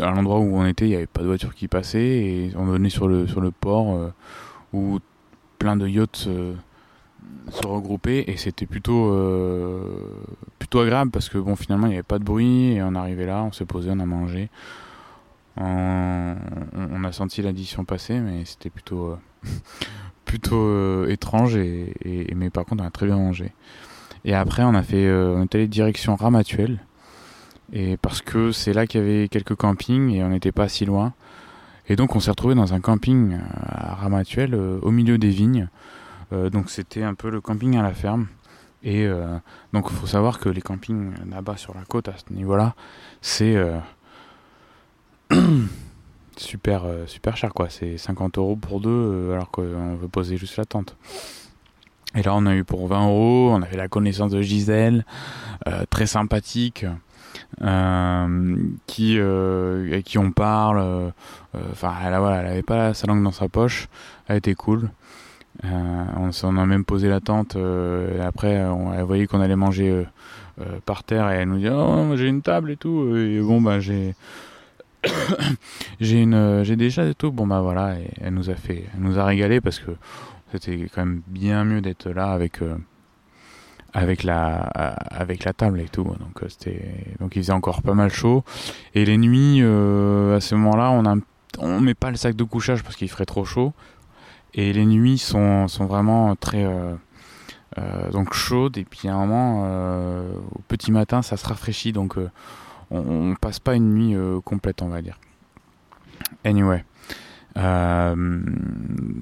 à 0.00 0.10
l'endroit 0.10 0.38
où 0.38 0.56
on 0.56 0.66
était, 0.66 0.86
il 0.86 0.90
n'y 0.90 0.96
avait 0.96 1.06
pas 1.06 1.22
de 1.22 1.26
voiture 1.26 1.54
qui 1.54 1.68
passait. 1.68 2.00
Et 2.00 2.52
on 2.56 2.64
venait 2.64 2.90
sur 2.90 3.08
le, 3.08 3.26
sur 3.26 3.40
le 3.40 3.50
port 3.50 3.94
euh, 3.94 4.12
où 4.72 4.98
plein 5.58 5.76
de 5.76 5.86
yachts 5.86 6.26
euh, 6.28 6.54
se 7.50 7.66
regroupaient. 7.66 8.24
Et 8.28 8.36
c'était 8.36 8.66
plutôt, 8.66 9.14
plutôt 10.58 10.80
agréable 10.80 11.10
parce 11.10 11.28
que 11.28 11.38
bon, 11.38 11.56
finalement, 11.56 11.86
il 11.86 11.90
n'y 11.90 11.96
avait 11.96 12.02
pas 12.02 12.18
de 12.18 12.24
bruit. 12.24 12.72
Et 12.72 12.82
on 12.82 12.94
arrivait 12.94 13.26
là, 13.26 13.42
on 13.42 13.52
s'est 13.52 13.66
posé, 13.66 13.90
on 13.92 14.00
a 14.00 14.06
mangé. 14.06 14.48
On, 15.60 17.04
a 17.04 17.10
senti 17.12 17.42
l'addition 17.42 17.84
passer, 17.84 18.20
mais 18.20 18.44
c'était 18.44 18.70
plutôt, 18.70 19.18
plutôt 20.24 21.04
étrange. 21.06 21.56
Et, 21.56 21.92
et, 22.04 22.34
mais 22.34 22.48
par 22.48 22.64
contre, 22.64 22.84
on 22.84 22.86
a 22.86 22.90
très 22.90 23.06
bien 23.06 23.16
mangé. 23.16 23.52
Et 24.28 24.34
après, 24.34 24.62
euh, 24.62 25.34
on 25.34 25.42
est 25.42 25.54
allé 25.54 25.66
direction 25.68 26.14
Ramatuel. 26.14 26.80
Et 27.72 27.96
parce 27.96 28.20
que 28.20 28.52
c'est 28.52 28.74
là 28.74 28.86
qu'il 28.86 29.00
y 29.00 29.02
avait 29.02 29.28
quelques 29.28 29.54
campings 29.54 30.10
et 30.10 30.22
on 30.22 30.28
n'était 30.28 30.52
pas 30.52 30.68
si 30.68 30.84
loin. 30.84 31.14
Et 31.88 31.96
donc, 31.96 32.14
on 32.14 32.20
s'est 32.20 32.30
retrouvé 32.30 32.54
dans 32.54 32.74
un 32.74 32.80
camping 32.80 33.32
euh, 33.32 33.38
à 33.64 33.94
Ramatuel, 33.94 34.52
euh, 34.52 34.78
au 34.82 34.90
milieu 34.90 35.16
des 35.16 35.30
vignes. 35.30 35.68
donc, 36.30 36.68
c'était 36.68 37.04
un 37.04 37.14
peu 37.14 37.30
le 37.30 37.40
camping 37.40 37.78
à 37.78 37.82
la 37.82 37.94
ferme. 37.94 38.26
Et 38.84 39.08
donc 39.72 39.88
il 39.90 39.96
faut 39.96 40.06
savoir 40.06 40.38
que 40.38 40.48
les 40.48 40.60
campings 40.60 41.12
là-bas 41.28 41.56
sur 41.56 41.74
la 41.74 41.82
côte 41.82 42.06
à 42.08 42.12
ce 42.16 42.32
niveau-là, 42.32 42.76
c'est 43.20 43.56
super 46.36 46.84
super 47.06 47.36
cher 47.36 47.52
quoi. 47.52 47.70
C'est 47.70 47.98
50 47.98 48.38
euros 48.38 48.54
pour 48.54 48.80
deux 48.80 49.32
alors 49.32 49.50
qu'on 49.50 49.96
veut 49.96 50.06
poser 50.06 50.36
juste 50.36 50.58
la 50.58 50.64
tente. 50.64 50.96
Et 52.14 52.22
là, 52.22 52.34
on 52.34 52.46
a 52.46 52.54
eu 52.54 52.64
pour 52.64 52.86
20 52.86 53.06
euros, 53.06 53.50
on 53.52 53.62
avait 53.62 53.76
la 53.76 53.88
connaissance 53.88 54.30
de 54.30 54.40
Gisèle, 54.40 55.04
euh, 55.66 55.84
très 55.90 56.06
sympathique, 56.06 56.86
euh, 57.62 58.56
qui, 58.86 59.16
euh, 59.18 60.00
qui 60.02 60.18
on 60.18 60.32
parle. 60.32 61.12
Enfin, 61.70 61.92
elle, 62.04 62.16
voilà, 62.16 62.40
elle 62.40 62.46
avait 62.46 62.62
pas 62.62 62.94
sa 62.94 63.06
langue 63.06 63.22
dans 63.22 63.32
sa 63.32 63.48
poche, 63.48 63.88
elle 64.26 64.38
était 64.38 64.54
cool. 64.54 64.90
on, 65.64 66.30
on 66.42 66.56
a 66.56 66.66
même 66.66 66.84
posé 66.84 67.08
la 67.08 67.20
tente, 67.20 67.58
après, 68.22 68.64
on, 68.64 68.94
elle 68.94 69.02
voyait 69.02 69.26
qu'on 69.26 69.40
allait 69.40 69.56
manger 69.56 70.06
par 70.86 71.04
terre, 71.04 71.30
et 71.30 71.36
elle 71.36 71.48
nous 71.48 71.58
dit 71.58 71.68
Oh, 71.70 72.16
j'ai 72.16 72.26
une 72.26 72.42
table 72.42 72.70
et 72.70 72.76
tout. 72.76 73.14
Et 73.16 73.40
bon, 73.40 73.60
bah, 73.60 73.80
j'ai. 73.80 74.14
j'ai 76.00 76.22
une 76.22 76.64
j'ai 76.64 76.90
chats 76.90 77.06
et 77.06 77.14
tout 77.14 77.30
bon 77.30 77.46
bah 77.46 77.60
voilà 77.60 77.94
elle 78.20 78.34
nous 78.34 78.50
a 78.50 78.56
fait 78.56 78.82
elle 78.92 79.00
nous 79.00 79.16
a 79.16 79.24
régalé 79.24 79.60
parce 79.60 79.78
que 79.78 79.92
c'était 80.52 80.88
quand 80.92 81.04
même 81.04 81.22
bien 81.26 81.64
mieux 81.64 81.80
d'être 81.80 82.08
là 82.08 82.32
avec 82.32 82.62
euh, 82.62 82.76
avec 83.92 84.22
la 84.22 84.56
avec 84.56 85.44
la 85.44 85.52
table 85.52 85.80
et 85.80 85.88
tout. 85.88 86.04
Donc 86.04 86.42
euh, 86.42 86.48
c'était 86.48 87.04
donc 87.20 87.36
il 87.36 87.42
faisait 87.42 87.52
encore 87.52 87.82
pas 87.82 87.94
mal 87.94 88.10
chaud. 88.10 88.44
Et 88.94 89.04
les 89.04 89.18
nuits 89.18 89.58
euh, 89.60 90.36
à 90.36 90.40
ce 90.40 90.54
moment-là, 90.54 90.90
on 90.90 91.04
a 91.04 91.16
on 91.58 91.80
met 91.80 91.94
pas 91.94 92.10
le 92.10 92.16
sac 92.16 92.36
de 92.36 92.44
couchage 92.44 92.82
parce 92.82 92.96
qu'il 92.96 93.08
ferait 93.08 93.26
trop 93.26 93.44
chaud. 93.44 93.72
Et 94.54 94.72
les 94.72 94.86
nuits 94.86 95.18
sont, 95.18 95.68
sont 95.68 95.86
vraiment 95.86 96.34
très 96.34 96.66
donc 98.10 98.34
chaudes 98.34 98.76
et 98.76 98.84
puis 98.84 99.06
à 99.08 99.14
un 99.14 99.24
moment 99.24 99.62
au 100.52 100.60
petit 100.66 100.90
matin 100.90 101.22
ça 101.22 101.36
se 101.36 101.46
rafraîchit 101.46 101.92
donc 101.92 102.16
on, 102.90 102.98
on, 102.98 103.36
passe 103.36 103.60
pas 103.60 103.76
une 103.76 103.94
nuit 103.94 104.16
complète 104.42 104.82
on 104.82 104.88
va 104.88 105.02
dire. 105.02 105.20
Anyway. 106.44 106.82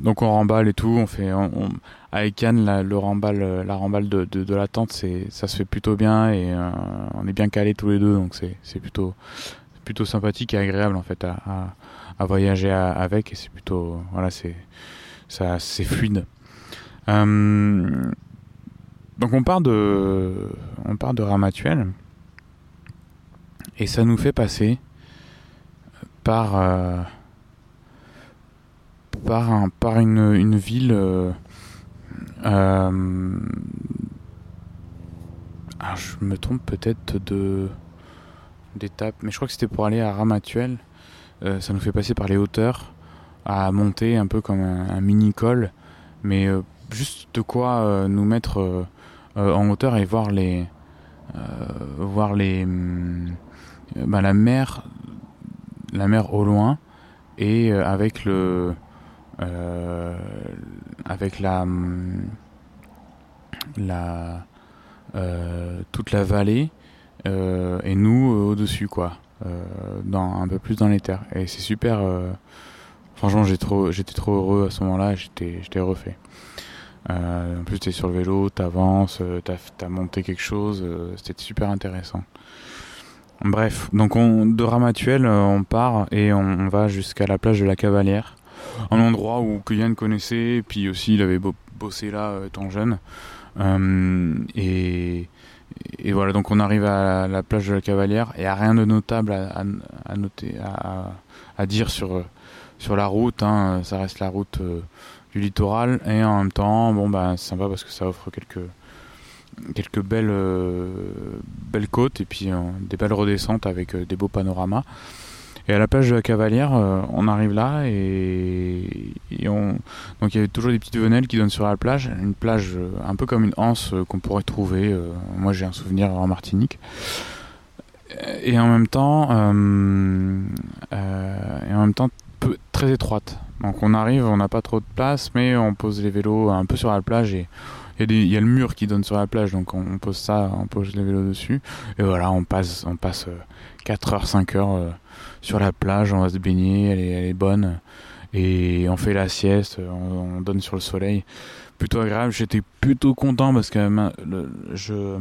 Euh, 0.07 0.11
donc 0.11 0.23
on 0.23 0.29
remballe 0.31 0.69
et 0.69 0.75
tout, 0.75 0.89
on 0.89 1.07
fait 1.07 1.31
avec 2.13 2.37
Cannes 2.37 2.65
la, 2.65 2.83
le 2.83 2.97
remballe, 2.97 3.65
la 3.67 3.75
remballe 3.75 4.09
de, 4.09 4.55
la 4.55 4.69
tente, 4.69 4.93
c'est 4.93 5.27
ça 5.31 5.49
se 5.49 5.57
fait 5.57 5.65
plutôt 5.65 5.97
bien 5.97 6.33
et 6.33 6.53
euh, 6.53 6.71
on 7.15 7.27
est 7.27 7.33
bien 7.33 7.49
calés 7.49 7.75
tous 7.75 7.91
les 7.91 7.99
deux, 7.99 8.15
donc 8.15 8.35
c'est 8.35 8.81
plutôt 8.81 9.15
plutôt 9.85 10.05
sympathique 10.05 10.53
et 10.55 10.59
agréable 10.59 10.97
en 10.97 11.03
fait 11.03 11.23
à, 11.23 11.75
à, 12.19 12.25
voyager 12.27 12.71
avec 12.73 13.33
et 13.33 13.37
c'est 13.37 13.51
plutôt 13.51 14.01
voilà 14.13 14.31
c'est 14.31 14.57
ça 15.29 15.59
c'est 15.59 15.85
fluide. 15.85 16.25
Euh, 17.09 18.13
donc 19.19 19.33
on 19.33 19.43
part 19.43 19.61
de 19.61 20.35
on 20.85 20.97
part 20.97 21.15
de 21.15 21.23
Ramatuel 21.23 21.87
et 23.79 23.87
ça 23.87 24.05
nous 24.05 24.17
fait 24.17 24.33
passer 24.33 24.79
par 26.25 26.57
euh, 26.57 27.03
par, 29.27 29.53
un, 29.53 29.69
par 29.69 29.99
une, 29.99 30.57
ville. 30.57 30.93
Euh, 30.93 31.33
euh, 32.45 33.39
alors 35.81 35.97
je 35.97 36.25
me 36.25 36.39
trompe 36.39 36.65
peut-être 36.65 37.23
de 37.25 37.69
d'étape, 38.77 39.15
mais 39.23 39.31
je 39.31 39.37
crois 39.37 39.49
que 39.49 39.53
c'était 39.53 39.69
pour 39.69 39.87
aller 39.87 40.01
à 40.01 40.13
Ramatuel. 40.13 40.79
Euh, 41.43 41.61
ça 41.61 41.73
nous 41.73 41.81
fait 41.81 41.93
passer 41.93 42.15
par 42.15 42.29
les 42.29 42.37
hauteurs, 42.37 42.93
à 43.45 43.73
monter 43.73 44.17
un 44.17 44.27
peu 44.27 44.41
comme 44.41 44.61
un, 44.61 45.01
mini-col, 45.01 45.73
mais 46.23 46.47
euh, 46.47 46.63
juste 46.91 47.29
de 47.35 47.41
quoi 47.41 48.07
nous 48.09 48.25
mettre 48.25 48.87
en 49.35 49.71
hauteur 49.71 49.97
et 49.97 50.05
voir 50.05 50.31
les 50.31 50.67
voir 51.99 52.35
les 52.35 52.67
bah, 53.97 54.23
la 54.23 54.33
mer 54.33 54.85
la 55.93 56.09
mer 56.09 56.33
au 56.33 56.45
loin 56.45 56.79
et 57.39 57.73
avec 57.73 58.25
le 58.25 58.75
euh, 59.43 60.15
avec 61.05 61.41
la, 61.41 61.67
la 63.77 64.47
euh, 65.15 65.83
toute 65.93 66.11
la 66.11 66.25
vallée 66.25 66.71
euh, 67.27 67.79
et 67.85 67.95
nous 67.95 68.31
au 68.31 68.55
dessus 68.55 68.89
quoi, 68.89 69.19
dans 70.05 70.41
un 70.41 70.49
peu 70.49 70.59
plus 70.59 70.77
dans 70.77 70.89
les 70.89 71.01
terres. 71.01 71.25
Et 71.35 71.47
c'est 71.47 71.61
super. 71.61 72.01
franchement, 73.15 73.45
j'étais 73.45 73.57
trop 74.15 74.33
heureux 74.33 74.67
à 74.69 74.71
ce 74.71 74.83
moment-là. 74.85 75.15
J'étais, 75.15 75.81
refait. 75.81 76.17
En 77.09 77.63
plus, 77.65 77.79
t'es 77.79 77.93
sur 77.93 78.09
le 78.09 78.15
vélo, 78.15 78.49
t'avances, 78.49 79.21
t'as 79.45 79.57
as 79.85 79.89
monté 79.89 80.23
quelque 80.23 80.43
chose, 80.43 80.85
c'était 81.17 81.43
super 81.43 81.71
intéressant. 81.71 82.25
Bref, 83.45 83.91
donc 83.93 84.17
on, 84.17 84.47
de 84.47 84.65
Ramatuel, 84.65 85.27
on 85.27 85.63
part 85.63 86.07
et 86.11 86.33
on 86.33 86.69
va 86.69 86.89
jusqu'à 86.89 87.27
la 87.27 87.37
plage 87.37 87.61
de 87.61 87.67
la 87.67 87.77
Cavalière 87.77 88.35
un 88.91 89.01
endroit 89.01 89.41
où 89.41 89.61
que 89.61 89.75
Yann 89.75 89.95
connaissait, 89.95 90.63
puis 90.67 90.89
aussi 90.89 91.15
il 91.15 91.23
avait 91.23 91.41
bossé 91.79 92.11
là 92.11 92.31
euh, 92.31 92.47
étant 92.47 92.71
jeune. 92.71 92.99
Euh, 93.59 94.35
et, 94.55 95.29
voilà, 96.13 96.33
donc 96.33 96.51
on 96.51 96.61
arrive 96.61 96.85
à 96.85 97.29
la 97.29 97.43
plage 97.43 97.69
de 97.69 97.75
la 97.75 97.81
Cavalière 97.81 98.33
et 98.37 98.43
il 98.43 98.49
rien 98.49 98.75
de 98.75 98.85
notable 98.85 99.33
à, 99.33 100.17
noter, 100.17 100.55
à, 101.57 101.67
dire 101.67 101.91
sur, 101.91 102.25
sur 102.79 102.97
la 102.97 103.07
route. 103.07 103.43
Hein. 103.43 103.81
Ça 103.83 103.99
reste 103.99 104.21
la 104.21 104.29
route 104.29 104.59
euh, 104.61 104.81
du 105.33 105.41
littoral 105.41 106.01
et 106.07 106.23
en 106.25 106.39
même 106.39 106.53
temps, 106.53 106.93
bon 106.93 107.09
bah 107.09 107.35
c'est 107.37 107.49
sympa 107.49 107.69
parce 107.69 107.85
que 107.85 107.91
ça 107.91 108.07
offre 108.07 108.31
quelques 108.31 108.65
quelques 109.75 110.03
belles 110.03 110.33
belles 111.73 111.89
côtes 111.89 112.21
et 112.21 112.27
puis 112.27 112.51
des 112.81 112.97
belles 112.99 113.13
redescentes 113.13 113.67
avec 113.67 113.97
des 113.97 114.17
beaux 114.17 114.29
panoramas. 114.29 114.85
Et 115.69 115.75
à 115.75 115.79
la 115.79 115.89
plage 115.89 116.11
de 116.11 116.15
la 116.15 116.23
Cavalière, 116.23 116.75
euh, 116.75 117.01
on 117.13 117.27
arrive 117.27 117.53
là 117.53 117.83
et, 117.87 119.13
on... 119.49 119.77
donc 120.21 120.35
il 120.35 120.37
y 120.37 120.39
avait 120.39 120.49
toujours 120.49 120.71
des 120.71 120.79
petites 120.79 120.97
venelles 120.97 121.27
qui 121.27 121.39
donnent 121.39 121.51
sur 121.51 121.65
la 121.65 121.77
plage, 121.77 122.11
une 122.21 122.35
plage 122.35 122.75
euh, 122.77 122.91
un 123.07 123.17
peu 123.17 123.27
comme 123.27 123.43
une 123.45 123.55
anse 123.57 123.93
euh, 123.93 124.05
qu'on 124.05 124.21
pourrait 124.21 124.45
trouver. 124.45 124.97
Moi, 125.37 125.53
j'ai 125.53 125.65
un 125.65 125.73
souvenir 125.73 126.13
en 126.13 126.27
Martinique. 126.27 126.79
Et 128.45 128.59
en 128.59 128.69
même 128.69 128.87
temps, 128.87 129.31
et 129.31 129.35
en 130.95 131.81
même 131.81 131.95
temps 131.95 132.09
très 132.73 132.93
étroite. 132.93 133.39
Donc 133.61 133.83
on 133.83 133.95
arrive, 133.95 134.25
on 134.27 134.37
n'a 134.37 134.49
pas 134.49 134.63
trop 134.63 134.81
de 134.81 134.87
place, 134.95 135.33
mais 135.35 135.57
on 135.57 135.75
pose 135.75 136.03
les 136.03 136.11
vélos 136.11 136.51
un 136.51 136.65
peu 136.67 136.77
sur 136.77 136.91
la 136.91 137.03
plage 137.03 137.35
et 137.35 137.49
il 137.99 138.27
y, 138.27 138.37
a 138.37 138.41
le 138.41 138.47
mur 138.47 138.75
qui 138.75 138.87
donne 138.87 139.05
sur 139.05 139.17
la 139.17 139.27
plage, 139.27 139.53
donc 139.53 139.75
on, 139.75 139.99
pose 139.99 140.17
ça, 140.17 140.51
on 140.59 140.67
pose 140.67 140.95
les 140.95 141.03
vélos 141.03 141.29
dessus. 141.29 141.61
Et 141.99 142.03
voilà, 142.03 142.31
on 142.31 142.45
passe, 142.45 142.85
on 142.87 142.97
passe 142.97 143.27
4 143.85 144.13
heures, 144.13 144.27
5 144.27 144.55
heures 144.57 144.95
sur 145.41 145.59
la 145.59 145.73
plage, 145.73 146.13
on 146.13 146.21
va 146.21 146.29
se 146.29 146.39
baigner, 146.39 146.91
elle 146.91 147.01
est, 147.01 147.35
bonne. 147.35 147.81
Et 148.35 148.87
on 148.91 148.97
fait 148.97 149.15
la 149.15 149.29
sieste, 149.29 149.79
on, 149.79 150.37
on, 150.37 150.41
donne 150.41 150.61
sur 150.61 150.77
le 150.77 150.81
soleil. 150.81 151.25
Plutôt 151.79 152.01
agréable, 152.01 152.33
j'étais 152.33 152.63
plutôt 152.81 153.15
content 153.15 153.53
parce 153.53 153.69
que 153.69 154.11
je, 154.73 155.19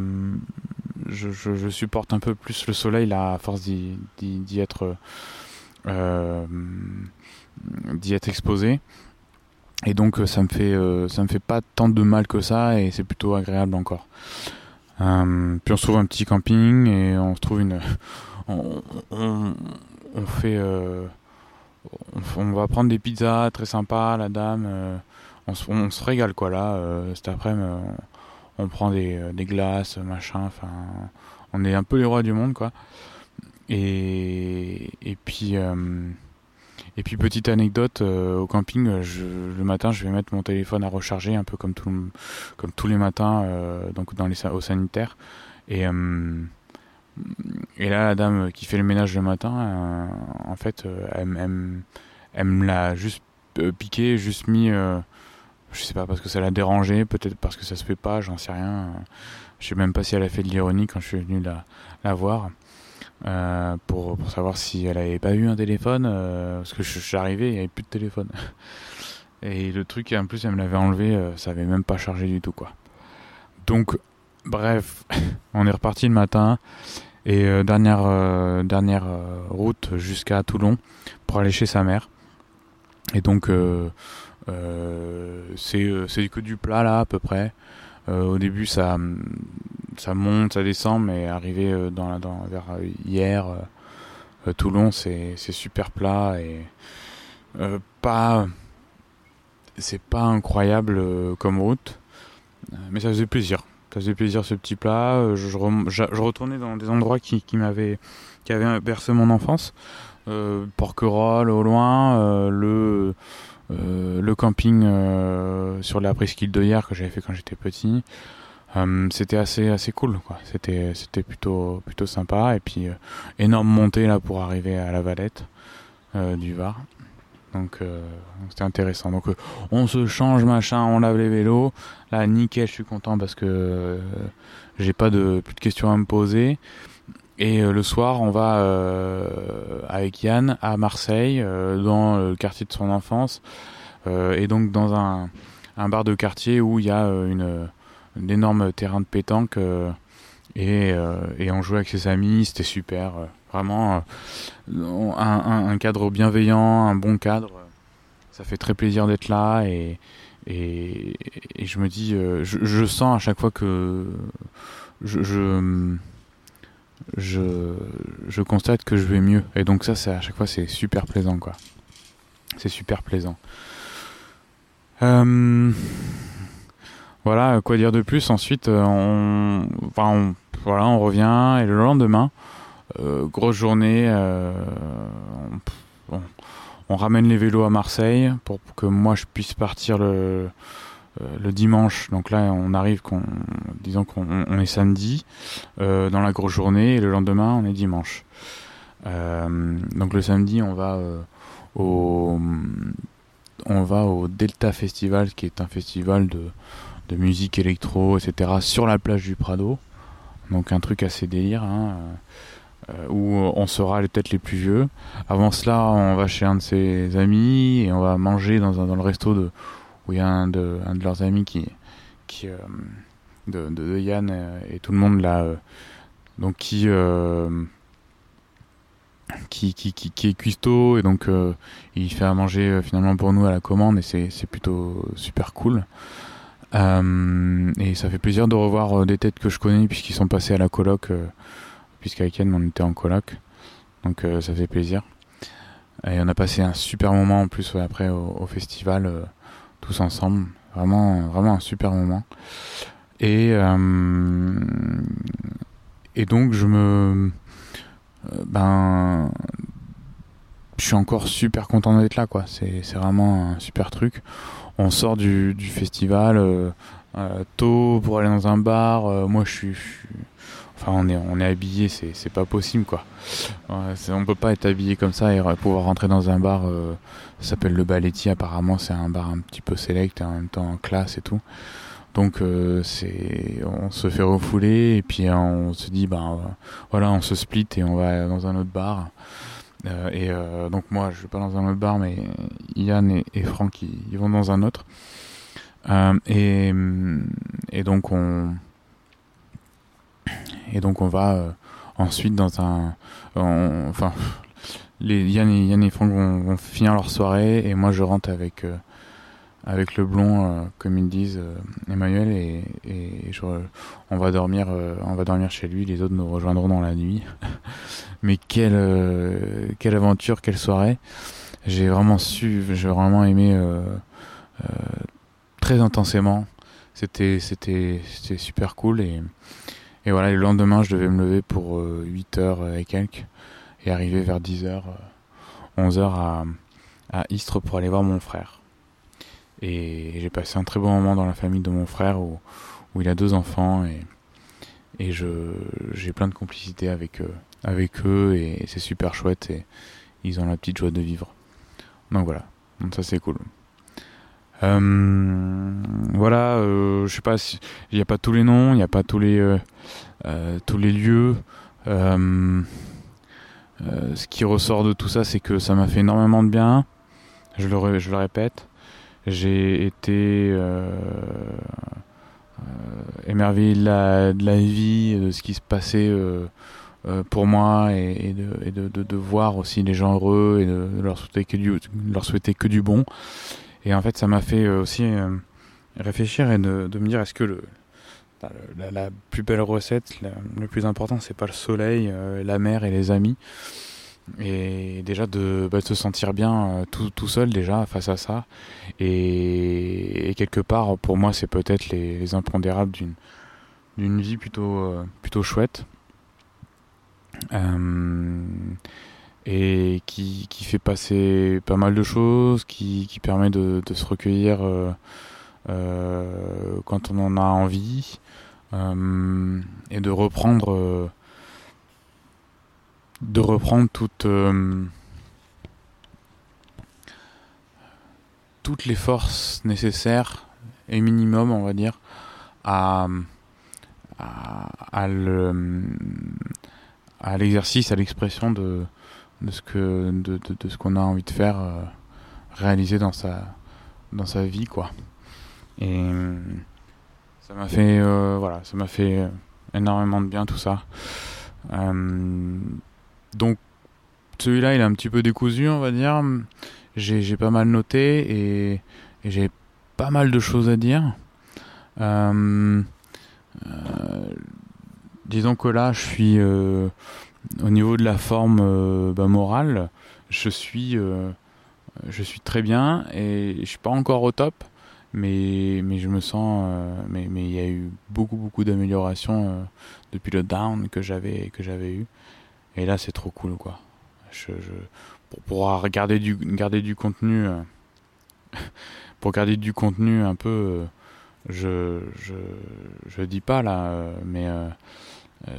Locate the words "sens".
162.85-163.15, 476.19-476.69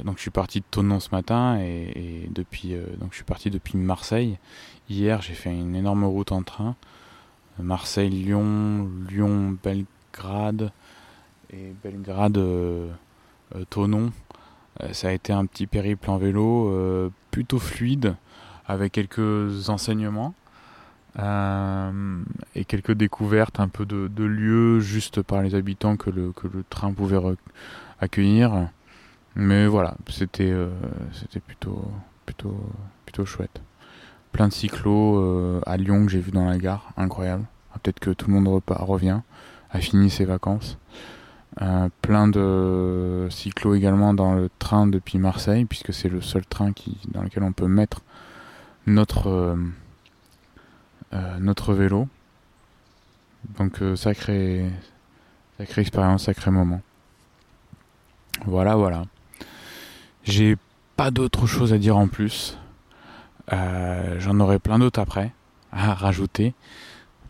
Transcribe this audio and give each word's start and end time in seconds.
donc 0.03 0.17
je 0.17 0.21
suis 0.21 0.31
parti 0.31 0.59
de 0.59 0.65
Tonon 0.69 0.99
ce 0.99 1.09
matin 1.11 1.59
et, 1.59 2.29
depuis, 2.29 2.75
donc 2.99 3.11
je 3.11 3.15
suis 3.15 3.23
parti 3.23 3.49
depuis 3.49 3.77
Marseille. 3.77 4.37
Hier, 4.89 5.21
j'ai 5.21 5.33
fait 5.33 5.53
une 5.53 5.75
énorme 5.75 6.03
route 6.03 6.31
en 6.31 6.43
train, 6.43 6.75
Marseille, 7.59 8.09
Lyon, 8.09 8.89
Lyon, 9.09 9.57
Belgrade 9.63 10.71
et 11.51 11.73
Belgrade, 11.83 12.39
Tonon. 13.69 14.11
Euh, 14.83 14.93
ça 14.93 15.09
a 15.09 15.11
été 15.11 15.33
un 15.33 15.45
petit 15.45 15.67
périple 15.67 16.09
en 16.09 16.17
vélo 16.17 16.69
euh, 16.69 17.09
plutôt 17.31 17.59
fluide, 17.59 18.15
avec 18.65 18.93
quelques 18.93 19.69
enseignements. 19.69 20.33
Euh, 21.19 22.21
et 22.53 22.63
quelques 22.63 22.91
découvertes 22.91 23.59
un 23.59 23.69
peu 23.69 23.87
de, 23.87 24.23
lieux 24.23 24.79
juste 24.79 25.23
par 25.23 25.41
les 25.41 25.55
habitants 25.55 25.97
que 25.97 26.11
le 26.11 26.33
train 26.69 26.93
pouvait 26.93 27.17
accueillir. 27.99 28.69
Mais 29.37 29.67
voilà, 29.67 29.95
c'était 30.09 30.53
c'était 31.13 31.39
plutôt, 31.39 31.91
plutôt, 32.25 32.59
plutôt 33.05 33.25
chouette. 33.25 33.61
Plein 34.31 34.47
de 34.47 34.53
cyclos 34.53 35.61
à 35.65 35.77
Lyon 35.77 36.05
que 36.05 36.11
j'ai 36.11 36.19
vu 36.19 36.31
dans 36.31 36.45
la 36.45 36.57
gare, 36.57 36.91
incroyable. 36.97 37.45
Ah, 37.73 37.79
peut-être 37.81 37.99
que 37.99 38.09
tout 38.09 38.27
le 38.31 38.39
monde 38.39 38.61
revient, 38.67 39.21
a 39.69 39.79
fini 39.79 40.09
ses 40.09 40.25
vacances. 40.25 40.77
Euh, 41.61 41.89
plein 42.01 42.27
de 42.27 43.27
cyclos 43.31 43.73
également 43.73 44.13
dans 44.13 44.35
le 44.35 44.49
train 44.59 44.85
depuis 44.85 45.17
Marseille, 45.17 45.65
puisque 45.65 45.93
c'est 45.93 46.09
le 46.09 46.21
seul 46.21 46.45
train 46.45 46.71
qui, 46.71 46.97
dans 47.07 47.23
lequel 47.23 47.43
on 47.43 47.51
peut 47.51 47.67
mettre 47.67 48.01
notre, 48.85 49.27
euh, 49.27 49.55
euh, 51.13 51.37
notre 51.39 51.73
vélo. 51.73 52.07
Donc 53.57 53.81
sacré, 53.95 54.69
sacrée 55.57 55.81
expérience, 55.81 56.25
sacré 56.25 56.51
moment. 56.51 56.81
Voilà, 58.45 58.75
voilà. 58.75 59.03
J'ai 60.27 60.57
pas 60.97 61.09
d'autre 61.09 61.47
chose 61.47 61.71
à 61.71 61.77
dire 61.77 61.97
en 61.97 62.07
plus. 62.07 62.57
J'en 63.49 64.39
aurai 64.39 64.59
plein 64.59 64.77
d'autres 64.79 64.99
après 64.99 65.31
à 65.71 65.93
rajouter. 65.93 66.53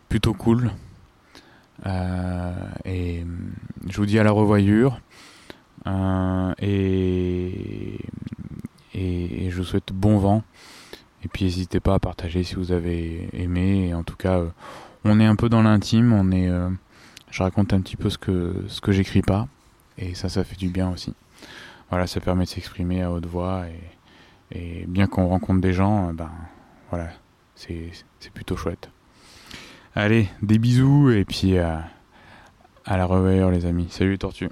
Plutôt 0.08 0.34
cool. 0.34 0.72
Euh, 1.86 2.52
et 2.84 3.24
je 3.88 3.96
vous 3.96 4.06
dis 4.06 4.18
à 4.18 4.24
la 4.24 4.30
revoyure. 4.30 5.00
Euh, 5.86 6.52
et, 6.60 7.98
et, 8.94 9.50
je 9.50 9.56
vous 9.56 9.64
souhaite 9.64 9.92
bon 9.92 10.18
vent. 10.18 10.42
Et 11.24 11.28
puis 11.28 11.44
n'hésitez 11.44 11.80
pas 11.80 11.94
à 11.94 11.98
partager 11.98 12.42
si 12.42 12.54
vous 12.54 12.72
avez 12.72 13.28
aimé. 13.32 13.88
Et 13.88 13.94
en 13.94 14.02
tout 14.02 14.16
cas, 14.16 14.38
euh, 14.38 14.48
on 15.04 15.20
est 15.20 15.26
un 15.26 15.36
peu 15.36 15.48
dans 15.48 15.62
l'intime. 15.62 16.12
On 16.12 16.32
est, 16.32 16.50
je 17.30 17.42
raconte 17.42 17.72
un 17.72 17.80
petit 17.80 17.96
peu 17.96 18.10
ce 18.10 18.18
que 18.18 18.64
ce 18.68 18.80
que 18.80 18.92
j'écris 18.92 19.22
pas. 19.22 19.46
Et 19.98 20.14
ça, 20.14 20.28
ça 20.28 20.44
fait 20.44 20.56
du 20.56 20.68
bien 20.68 20.90
aussi. 20.90 21.14
Voilà, 21.90 22.06
ça 22.06 22.20
permet 22.20 22.44
de 22.44 22.48
s'exprimer 22.48 23.02
à 23.02 23.10
haute 23.10 23.26
voix. 23.26 23.64
Et, 24.54 24.86
bien 24.86 25.06
qu'on 25.06 25.28
rencontre 25.28 25.60
des 25.60 25.72
gens, 25.72 26.12
ben 26.14 26.30
voilà, 26.90 27.10
c'est 27.54 27.90
plutôt 28.32 28.56
chouette. 28.56 28.90
Allez, 29.94 30.28
des 30.42 30.58
bisous 30.58 31.10
et 31.10 31.24
puis 31.24 31.58
euh, 31.58 31.76
à 32.84 32.96
la 32.96 33.04
reveilleur 33.04 33.50
les 33.50 33.66
amis. 33.66 33.88
Salut 33.90 34.12
les 34.12 34.18
tortues. 34.18 34.48